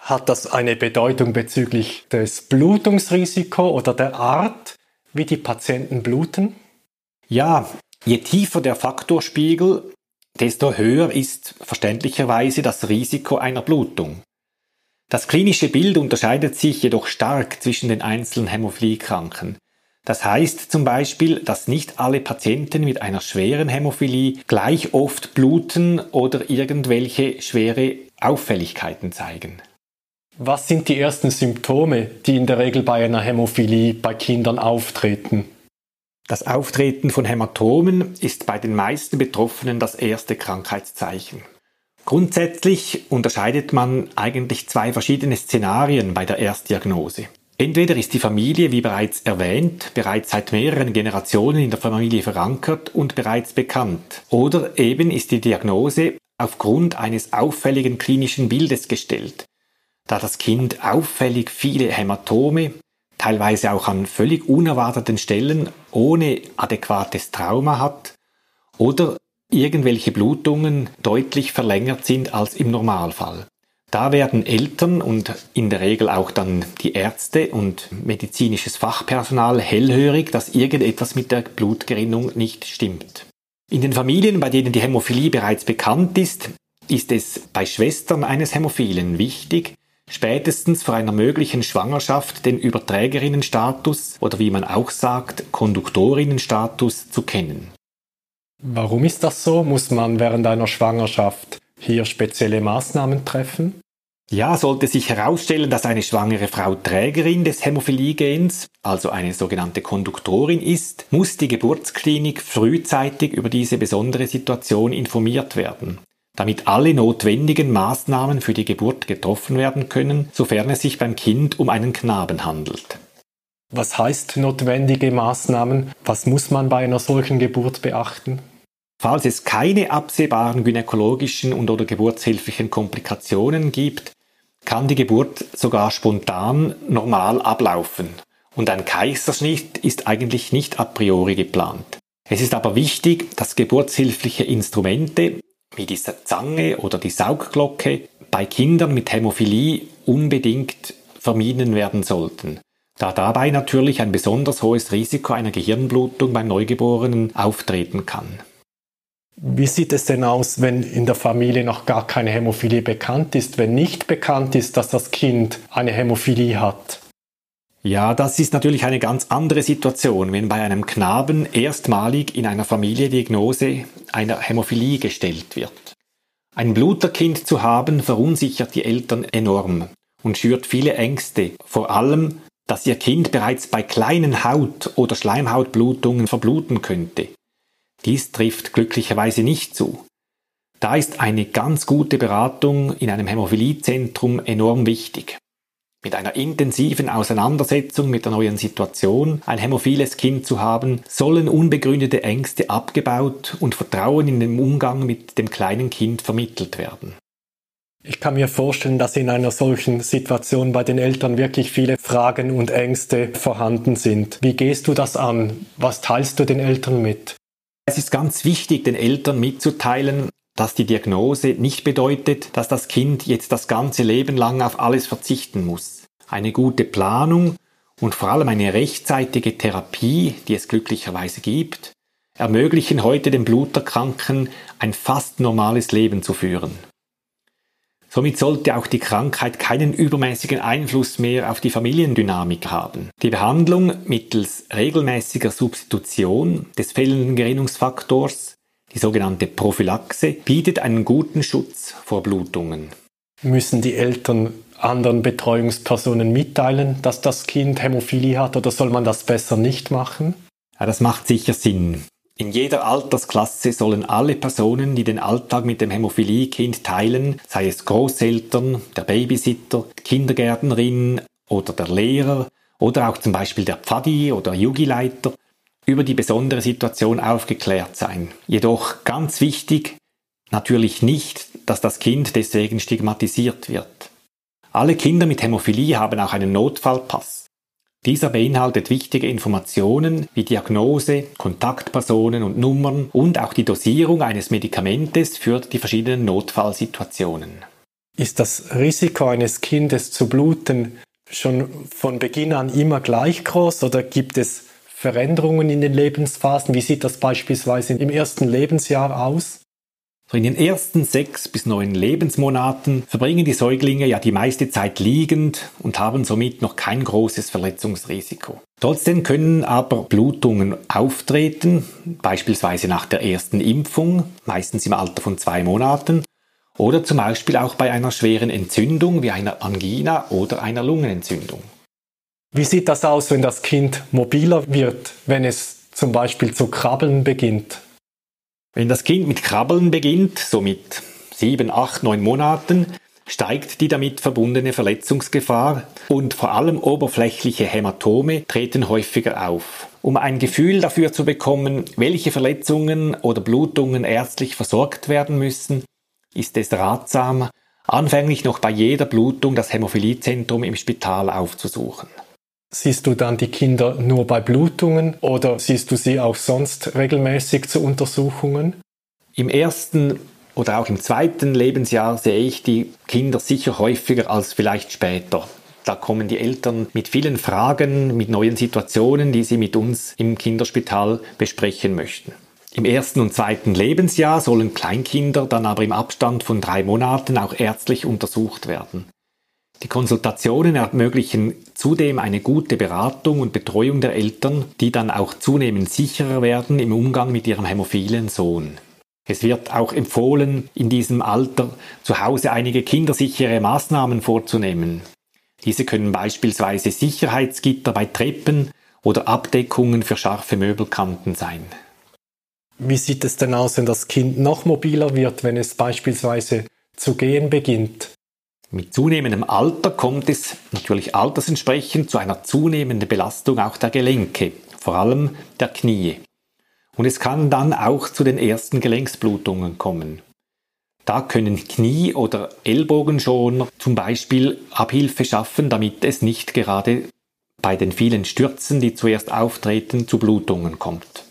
Hat 0.00 0.28
das 0.28 0.52
eine 0.52 0.76
Bedeutung 0.76 1.32
bezüglich 1.32 2.06
des 2.12 2.42
Blutungsrisikos 2.42 3.72
oder 3.72 3.94
der 3.94 4.16
Art, 4.16 4.76
wie 5.14 5.24
die 5.24 5.38
Patienten 5.38 6.02
bluten? 6.02 6.56
Ja, 7.26 7.70
je 8.04 8.18
tiefer 8.18 8.60
der 8.60 8.76
Faktorspiegel, 8.76 9.90
desto 10.38 10.74
höher 10.74 11.10
ist 11.10 11.54
verständlicherweise 11.62 12.60
das 12.60 12.90
Risiko 12.90 13.38
einer 13.38 13.62
Blutung. 13.62 14.20
Das 15.08 15.26
klinische 15.26 15.70
Bild 15.70 15.96
unterscheidet 15.96 16.54
sich 16.54 16.82
jedoch 16.82 17.06
stark 17.06 17.62
zwischen 17.62 17.88
den 17.88 18.02
einzelnen 18.02 18.46
Hämophiliekranken. 18.46 19.56
Das 20.08 20.24
heißt 20.24 20.72
zum 20.72 20.84
Beispiel, 20.84 21.40
dass 21.40 21.68
nicht 21.68 22.00
alle 22.00 22.20
Patienten 22.20 22.82
mit 22.82 23.02
einer 23.02 23.20
schweren 23.20 23.68
Hämophilie 23.68 24.38
gleich 24.46 24.94
oft 24.94 25.34
bluten 25.34 26.00
oder 26.00 26.48
irgendwelche 26.48 27.42
schwere 27.42 27.96
Auffälligkeiten 28.18 29.12
zeigen. 29.12 29.60
Was 30.38 30.66
sind 30.66 30.88
die 30.88 30.98
ersten 30.98 31.30
Symptome, 31.30 32.06
die 32.24 32.36
in 32.36 32.46
der 32.46 32.56
Regel 32.56 32.82
bei 32.84 33.04
einer 33.04 33.20
Hämophilie 33.20 33.92
bei 33.92 34.14
Kindern 34.14 34.58
auftreten? 34.58 35.44
Das 36.26 36.46
Auftreten 36.46 37.10
von 37.10 37.26
Hämatomen 37.26 38.14
ist 38.18 38.46
bei 38.46 38.58
den 38.58 38.74
meisten 38.74 39.18
Betroffenen 39.18 39.78
das 39.78 39.94
erste 39.94 40.36
Krankheitszeichen. 40.36 41.42
Grundsätzlich 42.06 43.10
unterscheidet 43.10 43.74
man 43.74 44.08
eigentlich 44.16 44.70
zwei 44.70 44.94
verschiedene 44.94 45.36
Szenarien 45.36 46.14
bei 46.14 46.24
der 46.24 46.38
Erstdiagnose. 46.38 47.26
Entweder 47.60 47.96
ist 47.96 48.14
die 48.14 48.20
Familie, 48.20 48.70
wie 48.70 48.80
bereits 48.80 49.22
erwähnt, 49.22 49.90
bereits 49.94 50.30
seit 50.30 50.52
mehreren 50.52 50.92
Generationen 50.92 51.64
in 51.64 51.70
der 51.70 51.80
Familie 51.80 52.22
verankert 52.22 52.94
und 52.94 53.16
bereits 53.16 53.52
bekannt. 53.52 54.22
Oder 54.30 54.78
eben 54.78 55.10
ist 55.10 55.32
die 55.32 55.40
Diagnose 55.40 56.18
aufgrund 56.38 56.94
eines 57.00 57.32
auffälligen 57.32 57.98
klinischen 57.98 58.48
Bildes 58.48 58.86
gestellt, 58.86 59.46
da 60.06 60.20
das 60.20 60.38
Kind 60.38 60.84
auffällig 60.84 61.50
viele 61.50 61.90
Hämatome, 61.90 62.74
teilweise 63.18 63.72
auch 63.72 63.88
an 63.88 64.06
völlig 64.06 64.48
unerwarteten 64.48 65.18
Stellen 65.18 65.70
ohne 65.90 66.40
adäquates 66.56 67.32
Trauma 67.32 67.80
hat 67.80 68.14
oder 68.78 69.16
irgendwelche 69.50 70.12
Blutungen 70.12 70.90
deutlich 71.02 71.50
verlängert 71.50 72.06
sind 72.06 72.34
als 72.34 72.54
im 72.54 72.70
Normalfall. 72.70 73.48
Da 73.90 74.12
werden 74.12 74.44
Eltern 74.44 75.00
und 75.00 75.34
in 75.54 75.70
der 75.70 75.80
Regel 75.80 76.10
auch 76.10 76.30
dann 76.30 76.64
die 76.82 76.92
Ärzte 76.92 77.48
und 77.48 77.88
medizinisches 78.04 78.76
Fachpersonal 78.76 79.60
hellhörig, 79.60 80.30
dass 80.30 80.54
irgendetwas 80.54 81.14
mit 81.14 81.30
der 81.30 81.40
Blutgerinnung 81.40 82.32
nicht 82.34 82.66
stimmt. 82.66 83.26
In 83.70 83.80
den 83.80 83.94
Familien, 83.94 84.40
bei 84.40 84.50
denen 84.50 84.72
die 84.72 84.80
Hämophilie 84.80 85.30
bereits 85.30 85.64
bekannt 85.64 86.18
ist, 86.18 86.50
ist 86.88 87.12
es 87.12 87.40
bei 87.52 87.64
Schwestern 87.64 88.24
eines 88.24 88.54
Hämophilen 88.54 89.18
wichtig, 89.18 89.74
spätestens 90.10 90.82
vor 90.82 90.94
einer 90.94 91.12
möglichen 91.12 91.62
Schwangerschaft 91.62 92.44
den 92.44 92.58
Überträgerinnenstatus 92.58 94.16
oder 94.20 94.38
wie 94.38 94.50
man 94.50 94.64
auch 94.64 94.90
sagt, 94.90 95.44
Konduktorinnenstatus 95.52 97.10
zu 97.10 97.22
kennen. 97.22 97.68
Warum 98.62 99.04
ist 99.04 99.22
das 99.22 99.44
so? 99.44 99.62
Muss 99.62 99.90
man 99.90 100.18
während 100.18 100.46
einer 100.46 100.66
Schwangerschaft 100.66 101.57
hier 101.78 102.04
spezielle 102.04 102.60
Maßnahmen 102.60 103.24
treffen? 103.24 103.80
Ja, 104.30 104.58
sollte 104.58 104.86
sich 104.86 105.08
herausstellen, 105.08 105.70
dass 105.70 105.86
eine 105.86 106.02
schwangere 106.02 106.48
Frau 106.48 106.74
Trägerin 106.74 107.44
des 107.44 107.64
Hämophilie-Gens, 107.64 108.66
also 108.82 109.08
eine 109.08 109.32
sogenannte 109.32 109.80
Konduktorin 109.80 110.60
ist, 110.60 111.06
muss 111.10 111.38
die 111.38 111.48
Geburtsklinik 111.48 112.42
frühzeitig 112.42 113.32
über 113.32 113.48
diese 113.48 113.78
besondere 113.78 114.26
Situation 114.26 114.92
informiert 114.92 115.56
werden, 115.56 115.98
damit 116.36 116.68
alle 116.68 116.92
notwendigen 116.92 117.72
Maßnahmen 117.72 118.42
für 118.42 118.52
die 118.52 118.66
Geburt 118.66 119.06
getroffen 119.06 119.56
werden 119.56 119.88
können, 119.88 120.28
sofern 120.34 120.68
es 120.68 120.82
sich 120.82 120.98
beim 120.98 121.16
Kind 121.16 121.58
um 121.58 121.70
einen 121.70 121.94
Knaben 121.94 122.44
handelt. 122.44 122.98
Was 123.70 123.96
heißt 123.96 124.36
notwendige 124.36 125.10
Maßnahmen? 125.10 125.92
Was 126.04 126.26
muss 126.26 126.50
man 126.50 126.68
bei 126.68 126.84
einer 126.84 126.98
solchen 126.98 127.38
Geburt 127.38 127.80
beachten? 127.80 128.40
Falls 129.00 129.24
es 129.24 129.44
keine 129.44 129.92
absehbaren 129.92 130.64
gynäkologischen 130.64 131.52
und 131.52 131.70
oder 131.70 131.84
geburtshilflichen 131.84 132.68
Komplikationen 132.68 133.70
gibt, 133.70 134.12
kann 134.64 134.88
die 134.88 134.96
Geburt 134.96 135.44
sogar 135.56 135.92
spontan 135.92 136.74
normal 136.88 137.40
ablaufen 137.40 138.08
und 138.56 138.68
ein 138.70 138.84
Kaiserschnitt 138.84 139.78
ist 139.78 140.08
eigentlich 140.08 140.52
nicht 140.52 140.80
a 140.80 140.84
priori 140.84 141.36
geplant. 141.36 141.98
Es 142.28 142.40
ist 142.40 142.54
aber 142.54 142.74
wichtig, 142.74 143.36
dass 143.36 143.54
geburtshilfliche 143.54 144.42
Instrumente 144.42 145.40
wie 145.76 145.86
die 145.86 145.96
Zange 145.96 146.78
oder 146.78 146.98
die 146.98 147.10
Saugglocke 147.10 148.08
bei 148.32 148.46
Kindern 148.46 148.92
mit 148.92 149.12
Hämophilie 149.12 149.82
unbedingt 150.06 150.94
vermieden 151.20 151.76
werden 151.76 152.02
sollten, 152.02 152.58
da 152.98 153.12
dabei 153.12 153.50
natürlich 153.50 154.02
ein 154.02 154.10
besonders 154.10 154.60
hohes 154.62 154.90
Risiko 154.90 155.34
einer 155.34 155.52
Gehirnblutung 155.52 156.32
beim 156.32 156.48
Neugeborenen 156.48 157.34
auftreten 157.36 158.06
kann. 158.06 158.40
Wie 159.40 159.68
sieht 159.68 159.92
es 159.92 160.04
denn 160.04 160.24
aus, 160.24 160.60
wenn 160.60 160.82
in 160.82 161.06
der 161.06 161.14
Familie 161.14 161.62
noch 161.62 161.86
gar 161.86 162.08
keine 162.08 162.30
Hämophilie 162.30 162.82
bekannt 162.82 163.36
ist, 163.36 163.56
wenn 163.56 163.72
nicht 163.72 164.08
bekannt 164.08 164.56
ist, 164.56 164.76
dass 164.76 164.88
das 164.88 165.12
Kind 165.12 165.60
eine 165.70 165.92
Hämophilie 165.92 166.60
hat? 166.60 167.00
Ja, 167.84 168.14
das 168.14 168.40
ist 168.40 168.52
natürlich 168.52 168.84
eine 168.84 168.98
ganz 168.98 169.26
andere 169.28 169.62
Situation, 169.62 170.32
wenn 170.32 170.48
bei 170.48 170.60
einem 170.60 170.86
Knaben 170.86 171.46
erstmalig 171.52 172.36
in 172.36 172.46
einer 172.46 172.64
Familie 172.64 173.10
Diagnose 173.10 173.84
einer 174.10 174.40
Hämophilie 174.40 174.98
gestellt 174.98 175.54
wird. 175.54 175.94
Ein 176.56 176.74
Bluterkind 176.74 177.46
zu 177.46 177.62
haben 177.62 178.02
verunsichert 178.02 178.74
die 178.74 178.84
Eltern 178.84 179.22
enorm 179.22 179.88
und 180.24 180.36
schürt 180.36 180.66
viele 180.66 180.94
Ängste, 180.94 181.52
vor 181.64 181.90
allem, 181.90 182.40
dass 182.66 182.86
ihr 182.86 182.96
Kind 182.96 183.30
bereits 183.30 183.68
bei 183.68 183.84
kleinen 183.84 184.42
Haut- 184.42 184.90
oder 184.96 185.14
Schleimhautblutungen 185.14 186.26
verbluten 186.26 186.82
könnte. 186.82 187.28
Dies 188.04 188.32
trifft 188.32 188.72
glücklicherweise 188.72 189.42
nicht 189.42 189.74
zu. 189.74 190.04
Da 190.80 190.94
ist 190.94 191.20
eine 191.20 191.44
ganz 191.44 191.86
gute 191.86 192.18
Beratung 192.18 192.96
in 192.96 193.10
einem 193.10 193.26
Hämophiliezentrum 193.26 194.40
enorm 194.44 194.86
wichtig. 194.86 195.38
Mit 196.04 196.14
einer 196.14 196.36
intensiven 196.36 197.08
Auseinandersetzung 197.08 198.08
mit 198.08 198.24
der 198.24 198.30
neuen 198.30 198.56
Situation 198.56 199.42
ein 199.46 199.58
hämophiles 199.58 200.16
Kind 200.16 200.46
zu 200.46 200.60
haben, 200.60 201.00
sollen 201.08 201.48
unbegründete 201.48 202.22
Ängste 202.22 202.70
abgebaut 202.70 203.56
und 203.58 203.74
Vertrauen 203.74 204.28
in 204.28 204.38
den 204.38 204.60
Umgang 204.60 205.04
mit 205.04 205.38
dem 205.38 205.50
kleinen 205.50 205.90
Kind 205.90 206.22
vermittelt 206.22 206.78
werden. 206.78 207.14
Ich 208.04 208.20
kann 208.20 208.34
mir 208.34 208.46
vorstellen, 208.46 209.00
dass 209.00 209.16
in 209.16 209.28
einer 209.28 209.50
solchen 209.50 210.00
Situation 210.00 210.70
bei 210.70 210.84
den 210.84 210.98
Eltern 210.98 211.36
wirklich 211.36 211.72
viele 211.72 211.98
Fragen 211.98 212.52
und 212.52 212.70
Ängste 212.70 213.30
vorhanden 213.34 213.96
sind. 213.96 214.38
Wie 214.40 214.54
gehst 214.54 214.86
du 214.86 214.94
das 214.94 215.16
an? 215.16 215.66
Was 215.76 216.00
teilst 216.00 216.38
du 216.38 216.44
den 216.44 216.60
Eltern 216.60 217.02
mit? 217.02 217.34
Es 217.88 217.96
ist 217.96 218.10
ganz 218.10 218.44
wichtig, 218.44 218.84
den 218.84 218.94
Eltern 218.94 219.40
mitzuteilen, 219.40 220.28
dass 220.54 220.74
die 220.74 220.84
Diagnose 220.84 221.54
nicht 221.56 221.84
bedeutet, 221.84 222.54
dass 222.54 222.68
das 222.68 222.86
Kind 222.86 223.26
jetzt 223.26 223.50
das 223.50 223.66
ganze 223.66 224.02
Leben 224.02 224.36
lang 224.36 224.60
auf 224.60 224.78
alles 224.78 225.06
verzichten 225.06 225.64
muss. 225.64 226.02
Eine 226.28 226.52
gute 226.52 226.84
Planung 226.84 227.56
und 227.98 228.14
vor 228.14 228.28
allem 228.28 228.50
eine 228.50 228.74
rechtzeitige 228.74 229.56
Therapie, 229.56 230.34
die 230.48 230.54
es 230.54 230.68
glücklicherweise 230.68 231.40
gibt, 231.40 231.92
ermöglichen 232.36 233.04
heute 233.04 233.30
den 233.30 233.46
Bluterkranken 233.46 234.50
ein 234.78 234.92
fast 234.92 235.40
normales 235.40 235.90
Leben 235.90 236.22
zu 236.22 236.34
führen. 236.34 236.72
Somit 238.10 238.38
sollte 238.38 238.76
auch 238.76 238.86
die 238.86 238.98
Krankheit 238.98 239.58
keinen 239.58 239.92
übermäßigen 239.92 240.60
Einfluss 240.60 241.18
mehr 241.18 241.50
auf 241.50 241.60
die 241.60 241.70
Familiendynamik 241.70 242.70
haben. 242.70 243.10
Die 243.22 243.30
Behandlung 243.30 243.92
mittels 244.06 244.64
regelmäßiger 244.74 245.50
Substitution 245.50 246.66
des 246.78 246.92
fehlenden 246.92 247.36
Gerinnungsfaktors, 247.36 248.54
die 248.94 248.98
sogenannte 248.98 249.46
Prophylaxe, 249.46 250.32
bietet 250.32 250.78
einen 250.78 251.04
guten 251.04 251.42
Schutz 251.42 251.94
vor 252.04 252.22
Blutungen. 252.22 252.88
Müssen 253.42 253.82
die 253.82 253.94
Eltern 253.94 254.54
anderen 254.78 255.22
Betreuungspersonen 255.22 256.32
mitteilen, 256.32 256.96
dass 257.02 257.20
das 257.20 257.46
Kind 257.46 257.82
Hämophilie 257.82 258.38
hat 258.38 258.56
oder 258.56 258.70
soll 258.70 258.90
man 258.90 259.04
das 259.04 259.24
besser 259.24 259.56
nicht 259.56 259.90
machen? 259.90 260.34
Ja, 260.80 260.86
das 260.86 261.00
macht 261.00 261.26
sicher 261.26 261.54
Sinn. 261.54 262.04
In 262.40 262.52
jeder 262.52 262.86
Altersklasse 262.86 263.72
sollen 263.72 264.04
alle 264.04 264.36
Personen, 264.36 264.94
die 264.94 265.02
den 265.02 265.18
Alltag 265.18 265.64
mit 265.64 265.80
dem 265.80 265.90
Hämophilie-Kind 265.90 266.84
teilen, 266.84 267.40
sei 267.48 267.66
es 267.66 267.84
Großeltern, 267.84 268.80
der 268.94 269.02
Babysitter, 269.02 269.86
Kindergärtnerin 270.04 271.20
oder 271.48 271.72
der 271.72 271.88
Lehrer 271.88 272.46
oder 272.78 273.08
auch 273.08 273.18
zum 273.18 273.32
Beispiel 273.32 273.64
der 273.64 273.78
Pfadi 273.78 274.30
oder 274.30 274.54
Jugileiter, 274.54 275.34
über 275.84 276.04
die 276.04 276.14
besondere 276.14 276.60
Situation 276.60 277.18
aufgeklärt 277.18 277.96
sein. 277.96 278.28
Jedoch 278.46 279.02
ganz 279.02 279.40
wichtig, 279.40 279.96
natürlich 280.52 281.02
nicht, 281.02 281.48
dass 281.66 281.80
das 281.80 281.98
Kind 281.98 282.36
deswegen 282.36 282.78
stigmatisiert 282.78 283.68
wird. 283.68 284.10
Alle 284.70 284.94
Kinder 284.94 285.26
mit 285.26 285.42
Hämophilie 285.42 285.98
haben 285.98 286.20
auch 286.20 286.34
einen 286.34 286.52
Notfallpass. 286.52 287.47
Dieser 288.08 288.30
beinhaltet 288.30 288.88
wichtige 288.88 289.28
Informationen 289.28 290.28
wie 290.32 290.42
Diagnose, 290.42 291.24
Kontaktpersonen 291.36 292.42
und 292.42 292.56
Nummern 292.56 293.10
und 293.12 293.38
auch 293.38 293.52
die 293.52 293.66
Dosierung 293.66 294.22
eines 294.22 294.50
Medikamentes 294.50 295.36
für 295.36 295.60
die 295.60 295.78
verschiedenen 295.78 296.24
Notfallsituationen. 296.24 297.66
Ist 298.16 298.40
das 298.40 298.74
Risiko 298.74 299.26
eines 299.26 299.60
Kindes 299.60 300.10
zu 300.10 300.26
bluten 300.26 300.96
schon 301.30 301.68
von 301.94 302.18
Beginn 302.18 302.54
an 302.54 302.72
immer 302.72 303.00
gleich 303.00 303.44
groß 303.44 303.82
oder 303.82 304.02
gibt 304.02 304.38
es 304.38 304.64
Veränderungen 304.86 305.68
in 305.68 305.82
den 305.82 305.92
Lebensphasen? 305.92 306.74
Wie 306.74 306.80
sieht 306.80 307.04
das 307.04 307.18
beispielsweise 307.18 307.92
im 307.92 308.08
ersten 308.08 308.48
Lebensjahr 308.48 309.22
aus? 309.22 309.60
So 310.30 310.36
in 310.36 310.42
den 310.42 310.56
ersten 310.56 311.06
sechs 311.06 311.48
bis 311.48 311.64
neun 311.64 311.94
Lebensmonaten 311.94 313.04
verbringen 313.08 313.46
die 313.46 313.54
Säuglinge 313.54 314.04
ja 314.04 314.18
die 314.18 314.30
meiste 314.30 314.68
Zeit 314.68 315.00
liegend 315.00 315.70
und 315.78 315.98
haben 315.98 316.26
somit 316.26 316.60
noch 316.60 316.76
kein 316.76 317.02
großes 317.02 317.48
Verletzungsrisiko. 317.48 318.60
Trotzdem 318.78 319.22
können 319.22 319.64
aber 319.64 320.02
Blutungen 320.02 320.76
auftreten, 320.88 321.88
beispielsweise 322.04 322.88
nach 322.88 323.06
der 323.06 323.22
ersten 323.22 323.62
Impfung, 323.62 324.24
meistens 324.44 324.84
im 324.84 324.92
Alter 324.92 325.22
von 325.22 325.38
zwei 325.38 325.62
Monaten, 325.62 326.24
oder 326.76 327.02
zum 327.02 327.16
Beispiel 327.16 327.56
auch 327.56 327.74
bei 327.74 327.90
einer 327.90 328.10
schweren 328.10 328.50
Entzündung 328.50 329.22
wie 329.22 329.30
einer 329.30 329.62
Angina 329.62 330.26
oder 330.28 330.62
einer 330.62 330.82
Lungenentzündung. 330.82 331.62
Wie 332.52 332.64
sieht 332.64 332.90
das 332.90 333.02
aus, 333.02 333.30
wenn 333.30 333.40
das 333.40 333.62
Kind 333.62 334.02
mobiler 334.12 334.64
wird, 334.68 335.14
wenn 335.24 335.46
es 335.46 335.90
zum 335.90 336.12
Beispiel 336.12 336.52
zu 336.52 336.66
krabbeln 336.66 337.24
beginnt? 337.24 337.80
Wenn 338.74 338.88
das 338.88 339.04
Kind 339.04 339.26
mit 339.26 339.42
Krabbeln 339.42 339.90
beginnt, 339.90 340.38
so 340.38 340.60
mit 340.60 341.02
sieben, 341.34 341.70
acht, 341.70 342.02
neun 342.02 342.22
Monaten, 342.22 342.86
steigt 343.26 343.80
die 343.80 343.88
damit 343.88 344.20
verbundene 344.20 344.72
Verletzungsgefahr 344.72 345.84
und 346.08 346.34
vor 346.34 346.52
allem 346.52 346.78
oberflächliche 346.78 347.64
Hämatome 347.64 348.46
treten 348.46 348.88
häufiger 348.88 349.48
auf. 349.48 349.88
Um 350.02 350.16
ein 350.16 350.38
Gefühl 350.38 350.80
dafür 350.80 351.12
zu 351.12 351.24
bekommen, 351.24 351.84
welche 351.96 352.30
Verletzungen 352.30 353.14
oder 353.14 353.40
Blutungen 353.40 354.04
ärztlich 354.04 354.54
versorgt 354.54 355.08
werden 355.08 355.38
müssen, 355.38 355.84
ist 356.34 356.56
es 356.56 356.72
ratsam, 356.72 357.50
anfänglich 357.86 358.44
noch 358.44 358.58
bei 358.58 358.70
jeder 358.70 359.04
Blutung 359.06 359.54
das 359.54 359.72
Hämophiliezentrum 359.72 360.62
im 360.62 360.76
Spital 360.76 361.30
aufzusuchen. 361.30 362.08
Siehst 362.70 363.06
du 363.06 363.14
dann 363.14 363.38
die 363.38 363.48
Kinder 363.48 363.94
nur 363.94 364.26
bei 364.26 364.40
Blutungen 364.40 365.16
oder 365.22 365.58
siehst 365.58 365.90
du 365.90 365.96
sie 365.96 366.20
auch 366.20 366.36
sonst 366.36 366.94
regelmäßig 366.96 367.66
zu 367.66 367.82
Untersuchungen? 367.82 368.76
Im 369.34 369.48
ersten 369.48 370.20
oder 370.54 370.78
auch 370.78 370.88
im 370.88 371.00
zweiten 371.00 371.54
Lebensjahr 371.54 372.18
sehe 372.18 372.40
ich 372.40 372.62
die 372.62 372.92
Kinder 373.06 373.40
sicher 373.40 373.78
häufiger 373.78 374.30
als 374.30 374.52
vielleicht 374.52 374.92
später. 374.92 375.48
Da 375.84 375.94
kommen 375.94 376.28
die 376.28 376.38
Eltern 376.38 376.88
mit 376.92 377.08
vielen 377.08 377.38
Fragen, 377.38 378.14
mit 378.18 378.28
neuen 378.28 378.56
Situationen, 378.56 379.32
die 379.32 379.44
sie 379.44 379.56
mit 379.56 379.74
uns 379.74 380.12
im 380.18 380.36
Kinderspital 380.36 381.20
besprechen 381.38 381.94
möchten. 381.94 382.32
Im 382.74 382.84
ersten 382.84 383.20
und 383.20 383.32
zweiten 383.32 383.74
Lebensjahr 383.74 384.42
sollen 384.42 384.74
Kleinkinder 384.74 385.46
dann 385.46 385.64
aber 385.64 385.84
im 385.84 385.92
Abstand 385.92 386.44
von 386.44 386.60
drei 386.60 386.82
Monaten 386.82 387.38
auch 387.38 387.58
ärztlich 387.58 388.04
untersucht 388.04 388.68
werden. 388.68 389.06
Die 389.82 389.88
Konsultationen 389.88 390.74
ermöglichen 390.74 391.54
zudem 391.74 392.18
eine 392.18 392.40
gute 392.40 392.76
Beratung 392.76 393.40
und 393.40 393.52
Betreuung 393.52 394.00
der 394.00 394.14
Eltern, 394.14 394.64
die 394.80 394.90
dann 394.90 395.10
auch 395.10 395.34
zunehmend 395.34 395.88
sicherer 395.88 396.42
werden 396.42 396.80
im 396.80 396.92
Umgang 396.92 397.30
mit 397.30 397.46
ihrem 397.46 397.64
hämophilen 397.64 398.28
Sohn. 398.28 398.78
Es 399.28 399.42
wird 399.42 399.72
auch 399.72 399.92
empfohlen, 399.92 400.68
in 400.74 400.88
diesem 400.88 401.22
Alter 401.22 401.70
zu 402.02 402.20
Hause 402.20 402.50
einige 402.50 402.82
kindersichere 402.82 403.60
Maßnahmen 403.60 404.22
vorzunehmen. 404.22 405.02
Diese 405.64 405.84
können 405.84 406.12
beispielsweise 406.12 406.90
Sicherheitsgitter 406.90 407.92
bei 407.92 408.06
Treppen 408.06 408.70
oder 409.02 409.28
Abdeckungen 409.28 410.02
für 410.02 410.16
scharfe 410.16 410.56
Möbelkanten 410.56 411.34
sein. 411.34 411.64
Wie 412.78 412.96
sieht 412.96 413.24
es 413.24 413.36
denn 413.36 413.54
aus, 413.54 413.76
wenn 413.76 413.86
das 413.86 414.08
Kind 414.08 414.38
noch 414.38 414.64
mobiler 414.64 415.14
wird, 415.14 415.44
wenn 415.44 415.56
es 415.56 415.74
beispielsweise 415.74 416.64
zu 416.96 417.14
gehen 417.14 417.50
beginnt? 417.50 418.17
Mit 418.70 418.92
zunehmendem 418.92 419.44
Alter 419.44 419.90
kommt 419.90 420.28
es 420.28 420.56
natürlich 420.72 421.14
altersentsprechend 421.14 422.10
zu 422.10 422.18
einer 422.18 422.42
zunehmenden 422.42 423.08
Belastung 423.08 423.58
auch 423.58 423.78
der 423.78 423.88
Gelenke, 423.88 424.52
vor 424.78 424.96
allem 424.96 425.36
der 425.58 425.68
Knie. 425.68 426.20
Und 426.94 427.06
es 427.06 427.18
kann 427.18 427.48
dann 427.48 427.72
auch 427.72 428.10
zu 428.10 428.24
den 428.24 428.36
ersten 428.36 428.80
Gelenksblutungen 428.80 429.78
kommen. 429.78 430.20
Da 431.06 431.22
können 431.22 431.56
Knie- 431.56 432.12
oder 432.12 432.50
Ellbogenschoner 432.64 433.68
zum 433.78 433.94
Beispiel 433.94 434.58
Abhilfe 434.70 435.24
schaffen, 435.24 435.70
damit 435.70 436.04
es 436.04 436.20
nicht 436.20 436.52
gerade 436.52 437.04
bei 437.62 437.76
den 437.76 437.92
vielen 437.92 438.26
Stürzen, 438.26 438.80
die 438.80 438.94
zuerst 438.94 439.32
auftreten, 439.32 440.06
zu 440.06 440.18
Blutungen 440.18 440.78
kommt. 440.78 441.24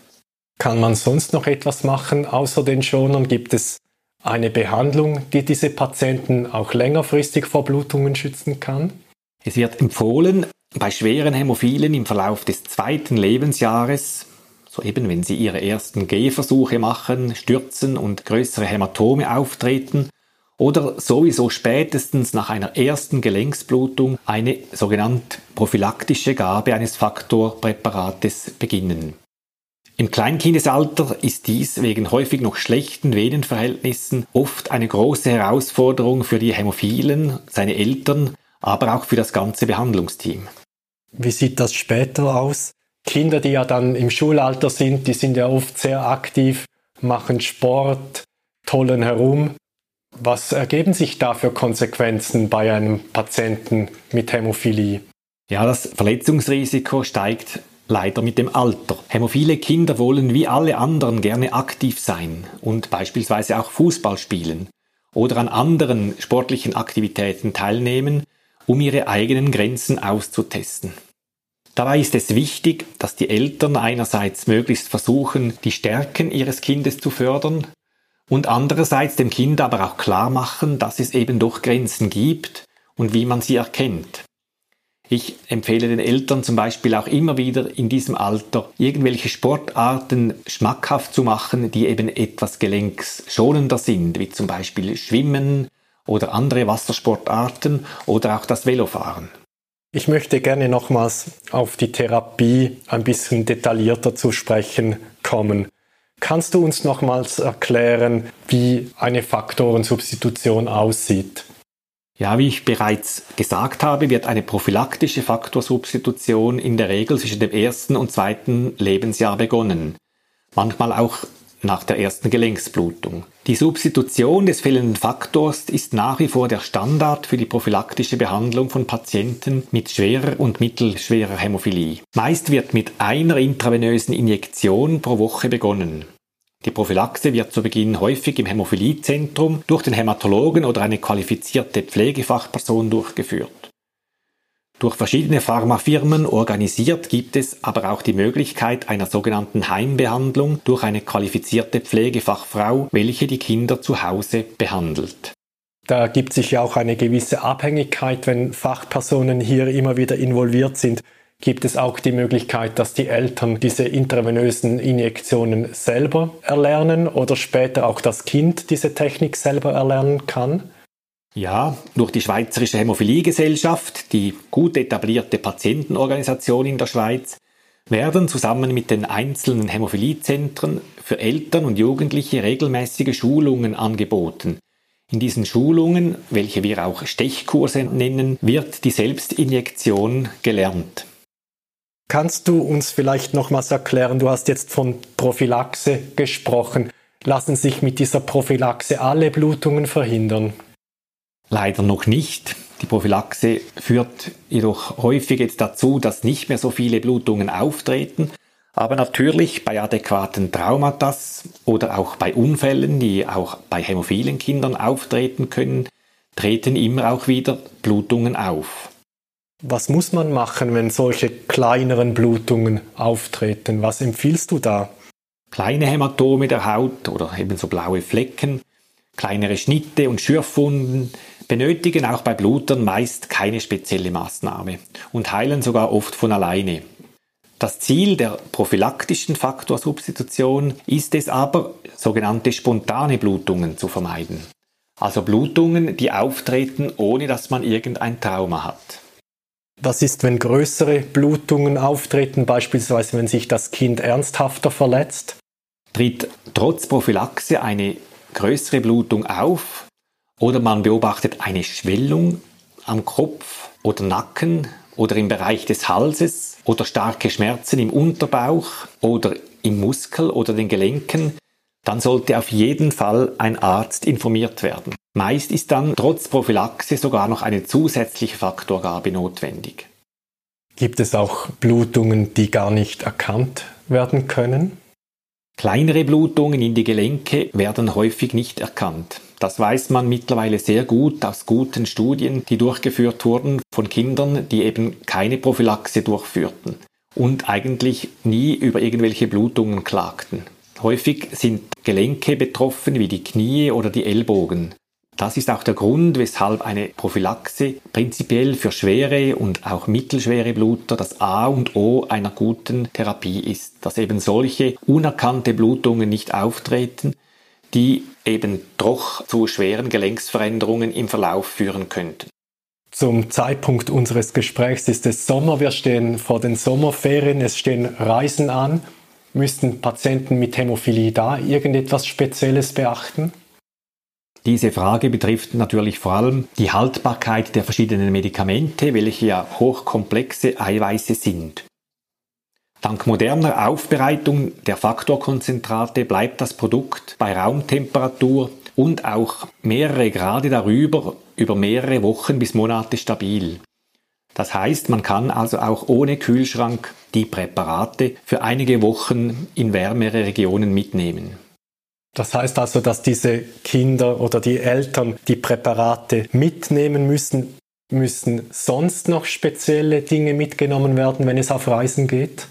Kann 0.58 0.80
man 0.80 0.96
sonst 0.96 1.32
noch 1.32 1.46
etwas 1.46 1.84
machen 1.84 2.26
außer 2.26 2.64
den 2.64 2.82
Schonern? 2.82 3.28
Gibt 3.28 3.54
es 3.54 3.78
eine 4.22 4.50
Behandlung, 4.50 5.22
die 5.32 5.44
diese 5.44 5.70
Patienten 5.70 6.46
auch 6.46 6.74
längerfristig 6.74 7.46
vor 7.46 7.64
Blutungen 7.64 8.14
schützen 8.14 8.60
kann? 8.60 8.92
Es 9.44 9.56
wird 9.56 9.80
empfohlen, 9.80 10.46
bei 10.78 10.90
schweren 10.90 11.34
Hämophilen 11.34 11.94
im 11.94 12.06
Verlauf 12.06 12.44
des 12.44 12.64
zweiten 12.64 13.16
Lebensjahres, 13.16 14.26
so 14.68 14.82
eben 14.82 15.08
wenn 15.08 15.22
sie 15.22 15.36
ihre 15.36 15.62
ersten 15.62 16.06
Gehversuche 16.06 16.78
machen, 16.78 17.34
stürzen 17.34 17.96
und 17.96 18.24
größere 18.26 18.66
Hämatome 18.66 19.34
auftreten, 19.34 20.10
oder 20.58 21.00
sowieso 21.00 21.50
spätestens 21.50 22.34
nach 22.34 22.50
einer 22.50 22.76
ersten 22.76 23.20
Gelenksblutung 23.20 24.18
eine 24.26 24.58
sogenannte 24.72 25.38
prophylaktische 25.54 26.34
Gabe 26.34 26.74
eines 26.74 26.96
Faktorpräparates 26.96 28.54
beginnen. 28.58 29.14
Im 30.00 30.12
Kleinkindesalter 30.12 31.16
ist 31.22 31.48
dies 31.48 31.82
wegen 31.82 32.12
häufig 32.12 32.40
noch 32.40 32.54
schlechten 32.54 33.16
Venenverhältnissen 33.16 34.28
oft 34.32 34.70
eine 34.70 34.86
große 34.86 35.28
Herausforderung 35.28 36.22
für 36.22 36.38
die 36.38 36.54
Hämophilen, 36.54 37.40
seine 37.50 37.74
Eltern, 37.74 38.36
aber 38.60 38.94
auch 38.94 39.06
für 39.06 39.16
das 39.16 39.32
ganze 39.32 39.66
Behandlungsteam. 39.66 40.46
Wie 41.10 41.32
sieht 41.32 41.58
das 41.58 41.74
später 41.74 42.36
aus? 42.36 42.70
Kinder, 43.04 43.40
die 43.40 43.48
ja 43.48 43.64
dann 43.64 43.96
im 43.96 44.10
Schulalter 44.10 44.70
sind, 44.70 45.08
die 45.08 45.14
sind 45.14 45.36
ja 45.36 45.48
oft 45.48 45.76
sehr 45.76 46.06
aktiv, 46.06 46.66
machen 47.00 47.40
Sport, 47.40 48.22
tollen 48.66 49.02
herum. 49.02 49.56
Was 50.16 50.52
ergeben 50.52 50.92
sich 50.92 51.18
da 51.18 51.34
für 51.34 51.50
Konsequenzen 51.50 52.48
bei 52.48 52.72
einem 52.72 53.00
Patienten 53.12 53.88
mit 54.12 54.32
Hämophilie? 54.32 55.00
Ja, 55.50 55.66
das 55.66 55.90
Verletzungsrisiko 55.96 57.02
steigt 57.02 57.58
leider 57.88 58.22
mit 58.22 58.38
dem 58.38 58.54
Alter. 58.54 58.98
Hämophile 59.08 59.56
Kinder 59.56 59.98
wollen 59.98 60.34
wie 60.34 60.46
alle 60.46 60.78
anderen 60.78 61.20
gerne 61.20 61.52
aktiv 61.52 61.98
sein 61.98 62.44
und 62.60 62.90
beispielsweise 62.90 63.58
auch 63.58 63.70
Fußball 63.70 64.18
spielen 64.18 64.68
oder 65.14 65.38
an 65.38 65.48
anderen 65.48 66.14
sportlichen 66.18 66.76
Aktivitäten 66.76 67.52
teilnehmen, 67.52 68.24
um 68.66 68.80
ihre 68.80 69.08
eigenen 69.08 69.50
Grenzen 69.50 69.98
auszutesten. 69.98 70.92
Dabei 71.74 72.00
ist 72.00 72.14
es 72.14 72.34
wichtig, 72.34 72.86
dass 72.98 73.16
die 73.16 73.30
Eltern 73.30 73.76
einerseits 73.76 74.46
möglichst 74.46 74.88
versuchen, 74.88 75.56
die 75.64 75.70
Stärken 75.70 76.30
ihres 76.30 76.60
Kindes 76.60 76.98
zu 76.98 77.10
fördern 77.10 77.66
und 78.28 78.48
andererseits 78.48 79.16
dem 79.16 79.30
Kind 79.30 79.60
aber 79.60 79.84
auch 79.84 79.96
klar 79.96 80.28
machen, 80.28 80.78
dass 80.78 80.98
es 80.98 81.14
eben 81.14 81.38
doch 81.38 81.62
Grenzen 81.62 82.10
gibt 82.10 82.64
und 82.96 83.14
wie 83.14 83.24
man 83.24 83.40
sie 83.40 83.56
erkennt. 83.56 84.24
Ich 85.10 85.36
empfehle 85.48 85.88
den 85.88 86.00
Eltern 86.00 86.42
zum 86.42 86.54
Beispiel 86.54 86.94
auch 86.94 87.06
immer 87.06 87.38
wieder 87.38 87.78
in 87.78 87.88
diesem 87.88 88.14
Alter 88.14 88.68
irgendwelche 88.76 89.30
Sportarten 89.30 90.34
schmackhaft 90.46 91.14
zu 91.14 91.22
machen, 91.22 91.70
die 91.70 91.86
eben 91.86 92.08
etwas 92.08 92.58
gelenksschonender 92.58 93.78
sind, 93.78 94.18
wie 94.18 94.28
zum 94.28 94.46
Beispiel 94.46 94.96
Schwimmen 94.98 95.68
oder 96.06 96.34
andere 96.34 96.66
Wassersportarten 96.66 97.86
oder 98.04 98.36
auch 98.36 98.44
das 98.44 98.66
Velofahren. 98.66 99.30
Ich 99.92 100.08
möchte 100.08 100.42
gerne 100.42 100.68
nochmals 100.68 101.30
auf 101.50 101.78
die 101.78 101.90
Therapie 101.90 102.76
ein 102.88 103.04
bisschen 103.04 103.46
detaillierter 103.46 104.14
zu 104.14 104.32
sprechen 104.32 104.96
kommen. 105.22 105.68
Kannst 106.20 106.52
du 106.52 106.62
uns 106.62 106.84
nochmals 106.84 107.38
erklären, 107.38 108.28
wie 108.48 108.90
eine 108.98 109.22
Faktorensubstitution 109.22 110.68
aussieht? 110.68 111.44
Ja, 112.18 112.36
wie 112.36 112.48
ich 112.48 112.64
bereits 112.64 113.22
gesagt 113.36 113.84
habe, 113.84 114.10
wird 114.10 114.26
eine 114.26 114.42
prophylaktische 114.42 115.22
Faktorsubstitution 115.22 116.58
in 116.58 116.76
der 116.76 116.88
Regel 116.88 117.16
zwischen 117.16 117.38
dem 117.38 117.52
ersten 117.52 117.94
und 117.94 118.10
zweiten 118.10 118.74
Lebensjahr 118.76 119.36
begonnen. 119.36 119.94
Manchmal 120.56 120.92
auch 120.92 121.18
nach 121.62 121.84
der 121.84 122.00
ersten 122.00 122.30
Gelenksblutung. 122.30 123.24
Die 123.46 123.54
Substitution 123.54 124.46
des 124.46 124.60
fehlenden 124.60 124.96
Faktors 124.96 125.68
ist 125.68 125.94
nach 125.94 126.18
wie 126.18 126.28
vor 126.28 126.48
der 126.48 126.58
Standard 126.58 127.26
für 127.26 127.36
die 127.36 127.46
prophylaktische 127.46 128.16
Behandlung 128.16 128.68
von 128.68 128.86
Patienten 128.86 129.68
mit 129.70 129.88
schwerer 129.88 130.40
und 130.40 130.60
mittelschwerer 130.60 131.36
Hämophilie. 131.36 131.98
Meist 132.16 132.50
wird 132.50 132.74
mit 132.74 132.92
einer 132.98 133.36
intravenösen 133.36 134.12
Injektion 134.12 135.02
pro 135.02 135.18
Woche 135.18 135.48
begonnen. 135.48 136.04
Die 136.64 136.72
Prophylaxe 136.72 137.32
wird 137.32 137.52
zu 137.52 137.62
Beginn 137.62 138.00
häufig 138.00 138.38
im 138.38 138.46
Hämophiliezentrum 138.46 139.62
durch 139.66 139.82
den 139.82 139.92
Hämatologen 139.92 140.64
oder 140.64 140.82
eine 140.82 140.98
qualifizierte 140.98 141.82
Pflegefachperson 141.82 142.90
durchgeführt. 142.90 143.70
Durch 144.80 144.94
verschiedene 144.94 145.40
Pharmafirmen 145.40 146.24
organisiert 146.24 147.08
gibt 147.08 147.34
es 147.34 147.64
aber 147.64 147.90
auch 147.90 148.02
die 148.02 148.12
Möglichkeit 148.12 148.88
einer 148.88 149.06
sogenannten 149.06 149.68
Heimbehandlung 149.68 150.60
durch 150.64 150.84
eine 150.84 151.00
qualifizierte 151.00 151.80
Pflegefachfrau, 151.80 152.88
welche 152.92 153.26
die 153.26 153.38
Kinder 153.38 153.82
zu 153.82 154.02
Hause 154.02 154.44
behandelt. 154.56 155.32
Da 155.86 156.06
gibt 156.06 156.32
sich 156.32 156.52
ja 156.52 156.60
auch 156.60 156.76
eine 156.76 156.96
gewisse 156.96 157.42
Abhängigkeit, 157.42 158.26
wenn 158.26 158.52
Fachpersonen 158.52 159.40
hier 159.40 159.68
immer 159.68 159.96
wieder 159.96 160.16
involviert 160.16 160.76
sind 160.76 161.02
gibt 161.40 161.64
es 161.64 161.76
auch 161.76 162.00
die 162.00 162.12
Möglichkeit, 162.12 162.78
dass 162.78 162.94
die 162.94 163.08
Eltern 163.08 163.60
diese 163.60 163.84
intravenösen 163.84 164.78
Injektionen 164.78 165.72
selber 165.72 166.34
erlernen 166.42 167.06
oder 167.08 167.36
später 167.36 167.86
auch 167.86 168.00
das 168.00 168.24
Kind 168.24 168.70
diese 168.70 168.94
Technik 168.94 169.36
selber 169.36 169.72
erlernen 169.72 170.26
kann? 170.26 170.70
Ja, 171.34 171.76
durch 171.94 172.10
die 172.10 172.20
Schweizerische 172.20 172.78
Hämophiliegesellschaft, 172.78 174.12
die 174.12 174.34
gut 174.50 174.76
etablierte 174.76 175.38
Patientenorganisation 175.38 176.66
in 176.66 176.78
der 176.78 176.86
Schweiz, 176.86 177.38
werden 177.88 178.28
zusammen 178.28 178.74
mit 178.74 178.90
den 178.90 179.04
einzelnen 179.04 179.68
Hämophiliezentren 179.68 180.80
für 181.02 181.18
Eltern 181.18 181.64
und 181.64 181.78
Jugendliche 181.78 182.42
regelmäßige 182.42 183.16
Schulungen 183.16 183.74
angeboten. 183.74 184.58
In 185.10 185.20
diesen 185.20 185.46
Schulungen, 185.46 186.16
welche 186.28 186.62
wir 186.62 186.84
auch 186.84 187.06
Stechkurse 187.06 187.84
nennen, 187.84 188.38
wird 188.42 188.84
die 188.84 188.90
Selbstinjektion 188.90 190.28
gelernt. 190.42 191.06
Kannst 192.10 192.48
du 192.48 192.62
uns 192.62 192.90
vielleicht 192.90 193.34
nochmals 193.34 193.70
erklären, 193.70 194.18
du 194.18 194.30
hast 194.30 194.48
jetzt 194.48 194.70
von 194.70 194.96
Prophylaxe 195.18 195.98
gesprochen. 196.16 196.90
Lassen 197.24 197.54
sich 197.54 197.82
mit 197.82 197.98
dieser 197.98 198.20
Prophylaxe 198.20 199.02
alle 199.02 199.30
Blutungen 199.30 199.86
verhindern? 199.86 200.54
Leider 201.50 201.82
noch 201.82 202.06
nicht. 202.06 202.56
Die 202.80 202.86
Prophylaxe 202.86 203.60
führt 203.76 204.30
jedoch 204.48 204.96
häufig 204.96 205.38
jetzt 205.38 205.60
dazu, 205.60 205.98
dass 205.98 206.24
nicht 206.24 206.48
mehr 206.48 206.56
so 206.56 206.70
viele 206.70 207.00
Blutungen 207.00 207.50
auftreten. 207.50 208.30
Aber 208.72 208.96
natürlich 208.96 209.66
bei 209.66 209.78
adäquaten 209.82 210.50
Traumata 210.50 211.14
oder 211.66 211.98
auch 211.98 212.16
bei 212.16 212.32
Unfällen, 212.32 213.00
die 213.00 213.26
auch 213.26 213.56
bei 213.68 213.82
hämophilen 213.82 214.38
Kindern 214.38 214.76
auftreten 214.76 215.50
können, 215.50 215.88
treten 216.36 216.74
immer 216.74 217.10
auch 217.10 217.28
wieder 217.28 217.58
Blutungen 217.82 218.34
auf. 218.34 218.88
Was 219.62 219.88
muss 219.88 220.12
man 220.12 220.32
machen, 220.32 220.72
wenn 220.72 220.88
solche 220.88 221.28
kleineren 221.28 222.14
Blutungen 222.14 222.80
auftreten? 222.94 223.82
Was 223.82 224.00
empfiehlst 224.00 224.52
du 224.52 224.60
da? 224.60 224.88
Kleine 225.50 225.86
Hämatome 225.86 226.46
der 226.46 226.64
Haut 226.64 227.08
oder 227.08 227.32
ebenso 227.36 227.66
blaue 227.66 228.00
Flecken, 228.00 228.62
kleinere 229.16 229.56
Schnitte 229.56 230.08
und 230.08 230.20
Schürfwunden 230.20 231.10
benötigen 231.48 232.04
auch 232.04 232.22
bei 232.22 232.34
Blutern 232.34 232.84
meist 232.84 233.30
keine 233.30 233.60
spezielle 233.60 234.12
Maßnahme 234.12 234.78
und 235.10 235.32
heilen 235.32 235.62
sogar 235.62 235.92
oft 235.92 236.14
von 236.14 236.30
alleine. 236.30 236.82
Das 237.58 237.80
Ziel 237.80 238.16
der 238.16 238.38
prophylaktischen 238.52 239.34
Faktorsubstitution 239.34 240.74
ist 240.86 241.16
es 241.16 241.28
aber, 241.28 241.74
sogenannte 241.96 242.52
spontane 242.52 243.18
Blutungen 243.18 243.76
zu 243.76 243.88
vermeiden. 243.88 244.40
Also 245.00 245.22
Blutungen, 245.22 245.96
die 245.96 246.12
auftreten, 246.12 246.92
ohne 246.96 247.26
dass 247.26 247.50
man 247.50 247.64
irgendein 247.64 248.20
Trauma 248.20 248.62
hat. 248.62 249.00
Was 249.80 250.02
ist, 250.02 250.24
wenn 250.24 250.40
größere 250.40 251.00
Blutungen 251.00 251.78
auftreten, 251.78 252.46
beispielsweise 252.46 253.16
wenn 253.16 253.28
sich 253.28 253.46
das 253.46 253.70
Kind 253.70 254.00
ernsthafter 254.00 254.72
verletzt? 254.72 255.36
Tritt 255.92 256.28
trotz 256.52 256.88
Prophylaxe 256.88 257.62
eine 257.62 257.96
größere 258.34 258.80
Blutung 258.80 259.24
auf 259.26 259.86
oder 260.40 260.58
man 260.58 260.82
beobachtet 260.82 261.36
eine 261.40 261.62
Schwellung 261.62 262.40
am 262.86 263.04
Kopf 263.04 263.70
oder 263.84 264.02
Nacken 264.02 264.66
oder 264.96 265.14
im 265.14 265.28
Bereich 265.28 265.64
des 265.64 265.88
Halses 265.88 266.56
oder 266.64 266.84
starke 266.84 267.30
Schmerzen 267.30 267.78
im 267.78 267.90
Unterbauch 267.90 268.88
oder 269.00 269.34
im 269.62 269.78
Muskel 269.78 270.30
oder 270.30 270.54
den 270.54 270.68
Gelenken, 270.68 271.38
dann 271.84 272.00
sollte 272.00 272.38
auf 272.38 272.50
jeden 272.50 272.92
Fall 272.92 273.32
ein 273.38 273.58
Arzt 273.58 274.06
informiert 274.06 274.62
werden. 274.62 274.94
Meist 275.14 275.50
ist 275.50 275.70
dann 275.70 275.96
trotz 275.96 276.28
Prophylaxe 276.28 276.96
sogar 276.96 277.28
noch 277.28 277.42
eine 277.42 277.64
zusätzliche 277.64 278.36
Faktorgabe 278.36 279.10
notwendig. 279.10 279.88
Gibt 280.76 281.00
es 281.00 281.14
auch 281.14 281.48
Blutungen, 281.60 282.34
die 282.34 282.50
gar 282.50 282.70
nicht 282.70 283.02
erkannt 283.02 283.64
werden 283.88 284.28
können? 284.28 284.78
Kleinere 285.56 286.04
Blutungen 286.04 286.62
in 286.62 286.74
die 286.74 286.84
Gelenke 286.84 287.50
werden 287.52 287.96
häufig 287.96 288.32
nicht 288.32 288.60
erkannt. 288.60 289.20
Das 289.40 289.58
weiß 289.58 289.90
man 289.90 290.08
mittlerweile 290.08 290.58
sehr 290.60 290.84
gut 290.84 291.24
aus 291.24 291.46
guten 291.46 291.86
Studien, 291.86 292.44
die 292.48 292.58
durchgeführt 292.58 293.24
wurden 293.24 293.60
von 293.74 293.88
Kindern, 293.88 294.48
die 294.48 294.62
eben 294.62 295.02
keine 295.06 295.36
Prophylaxe 295.36 296.02
durchführten 296.02 296.76
und 297.16 297.48
eigentlich 297.48 298.08
nie 298.22 298.54
über 298.54 298.80
irgendwelche 298.80 299.26
Blutungen 299.26 299.82
klagten. 299.82 300.44
Häufig 300.82 301.28
sind 301.32 301.62
Gelenke 301.84 302.36
betroffen 302.36 302.98
wie 302.98 303.08
die 303.08 303.24
Knie 303.24 303.70
oder 303.70 303.90
die 303.90 304.04
Ellbogen. 304.04 304.74
Das 305.16 305.36
ist 305.36 305.50
auch 305.50 305.64
der 305.64 305.74
Grund, 305.74 306.16
weshalb 306.16 306.62
eine 306.62 306.90
Prophylaxe 306.96 307.74
prinzipiell 307.92 308.54
für 308.54 308.70
schwere 308.70 309.34
und 309.34 309.66
auch 309.66 309.88
mittelschwere 309.88 310.52
Bluter 310.52 310.96
das 310.96 311.20
A 311.20 311.46
und 311.48 311.74
O 311.74 312.06
einer 312.08 312.30
guten 312.30 312.88
Therapie 312.92 313.40
ist, 313.40 313.84
dass 313.84 313.98
eben 313.98 314.20
solche 314.20 314.76
unerkannte 314.86 315.54
Blutungen 315.54 316.08
nicht 316.08 316.34
auftreten, 316.34 317.14
die 317.74 318.04
eben 318.24 318.60
doch 318.76 319.26
zu 319.26 319.48
schweren 319.48 319.88
Gelenksveränderungen 319.88 320.92
im 320.92 321.08
Verlauf 321.08 321.46
führen 321.46 321.88
könnten. 321.88 322.28
Zum 322.92 323.30
Zeitpunkt 323.30 323.90
unseres 323.90 324.32
Gesprächs 324.32 324.86
ist 324.86 325.04
es 325.04 325.26
Sommer, 325.26 325.58
wir 325.58 325.72
stehen 325.72 326.18
vor 326.18 326.40
den 326.40 326.54
Sommerferien, 326.54 327.40
es 327.40 327.58
stehen 327.58 327.86
Reisen 327.86 328.50
an. 328.50 328.82
Müssten 329.34 329.80
Patienten 329.80 330.38
mit 330.38 330.56
Hämophilie 330.56 331.12
da 331.12 331.38
irgendetwas 331.38 332.06
Spezielles 332.06 332.72
beachten? 332.72 333.32
Diese 334.46 334.72
Frage 334.72 335.10
betrifft 335.10 335.54
natürlich 335.54 335.98
vor 335.98 336.12
allem 336.12 336.48
die 336.56 336.72
Haltbarkeit 336.72 337.54
der 337.54 337.64
verschiedenen 337.64 338.10
Medikamente, 338.10 338.94
welche 338.94 339.26
ja 339.26 339.46
hochkomplexe 339.58 340.58
Eiweiße 340.58 341.14
sind. 341.14 341.64
Dank 342.80 343.06
moderner 343.06 343.68
Aufbereitung 343.68 344.52
der 344.64 344.76
Faktorkonzentrate 344.76 346.04
bleibt 346.04 346.40
das 346.40 346.54
Produkt 346.54 347.16
bei 347.18 347.36
Raumtemperatur 347.36 348.50
und 348.76 349.04
auch 349.04 349.48
mehrere 349.62 350.10
Grade 350.10 350.48
darüber 350.48 351.16
über 351.34 351.56
mehrere 351.56 352.02
Wochen 352.02 352.38
bis 352.38 352.54
Monate 352.54 352.96
stabil. 352.96 353.60
Das 354.38 354.54
heißt, 354.54 354.88
man 354.88 355.02
kann 355.02 355.32
also 355.32 355.58
auch 355.58 355.88
ohne 355.88 356.16
Kühlschrank 356.16 356.94
die 357.12 357.24
Präparate 357.24 358.14
für 358.24 358.40
einige 358.40 358.82
Wochen 358.82 359.48
in 359.56 359.72
wärmere 359.72 360.26
Regionen 360.26 360.72
mitnehmen. 360.72 361.36
Das 362.14 362.34
heißt 362.34 362.56
also, 362.60 362.80
dass 362.80 363.02
diese 363.02 363.40
Kinder 363.64 364.20
oder 364.20 364.40
die 364.40 364.60
Eltern 364.60 365.16
die 365.26 365.34
Präparate 365.34 366.28
mitnehmen 366.30 367.08
müssen. 367.08 367.58
Müssen 367.90 368.46
sonst 368.52 369.08
noch 369.08 369.24
spezielle 369.24 370.02
Dinge 370.02 370.34
mitgenommen 370.34 370.96
werden, 370.96 371.26
wenn 371.26 371.38
es 371.38 371.50
auf 371.50 371.66
Reisen 371.66 372.06
geht? 372.06 372.46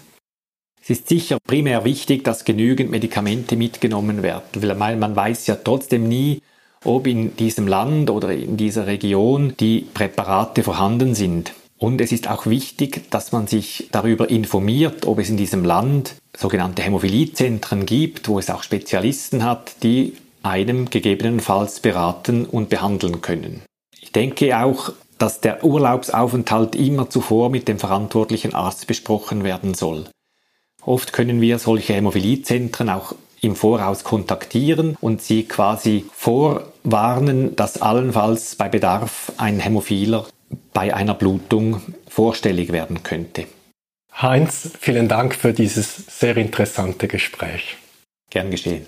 Es 0.82 0.90
ist 0.90 1.08
sicher 1.08 1.38
primär 1.42 1.86
wichtig, 1.86 2.22
dass 2.22 2.44
genügend 2.44 2.90
Medikamente 2.90 3.56
mitgenommen 3.56 4.22
werden, 4.22 4.62
weil 4.78 4.96
man 4.96 5.16
weiß 5.16 5.46
ja 5.46 5.54
trotzdem 5.54 6.06
nie, 6.06 6.42
ob 6.84 7.06
in 7.06 7.34
diesem 7.36 7.66
Land 7.66 8.10
oder 8.10 8.30
in 8.34 8.58
dieser 8.58 8.86
Region 8.86 9.54
die 9.58 9.86
Präparate 9.94 10.62
vorhanden 10.62 11.14
sind. 11.14 11.54
Und 11.78 12.00
es 12.00 12.10
ist 12.10 12.28
auch 12.28 12.46
wichtig, 12.46 13.08
dass 13.10 13.30
man 13.30 13.46
sich 13.46 13.88
darüber 13.92 14.28
informiert, 14.28 15.06
ob 15.06 15.20
es 15.20 15.30
in 15.30 15.36
diesem 15.36 15.64
Land 15.64 16.16
sogenannte 16.36 16.82
Hämophiliezentren 16.82 17.86
gibt, 17.86 18.28
wo 18.28 18.38
es 18.38 18.50
auch 18.50 18.64
Spezialisten 18.64 19.44
hat, 19.44 19.82
die 19.82 20.14
einem 20.42 20.90
gegebenenfalls 20.90 21.80
beraten 21.80 22.44
und 22.44 22.68
behandeln 22.68 23.20
können. 23.20 23.62
Ich 24.00 24.12
denke 24.12 24.58
auch, 24.58 24.92
dass 25.18 25.40
der 25.40 25.64
Urlaubsaufenthalt 25.64 26.74
immer 26.74 27.10
zuvor 27.10 27.50
mit 27.50 27.68
dem 27.68 27.78
verantwortlichen 27.78 28.54
Arzt 28.54 28.86
besprochen 28.86 29.44
werden 29.44 29.74
soll. 29.74 30.06
Oft 30.84 31.12
können 31.12 31.40
wir 31.40 31.58
solche 31.58 31.94
Hämophiliezentren 31.94 32.88
auch 32.88 33.14
im 33.40 33.54
Voraus 33.54 34.04
kontaktieren 34.04 34.96
und 35.00 35.22
sie 35.22 35.44
quasi 35.44 36.06
vorwarnen, 36.12 37.54
dass 37.56 37.82
allenfalls 37.82 38.56
bei 38.56 38.68
Bedarf 38.68 39.32
ein 39.36 39.60
Hämophiler 39.60 40.26
bei 40.72 40.94
einer 40.94 41.14
Blutung 41.14 41.80
vorstellig 42.08 42.72
werden 42.72 43.02
könnte. 43.02 43.46
Heinz, 44.20 44.70
vielen 44.80 45.08
Dank 45.08 45.34
für 45.34 45.52
dieses 45.52 45.96
sehr 45.96 46.36
interessante 46.36 47.06
Gespräch. 47.08 47.76
Gern 48.30 48.50
geschehen. 48.50 48.86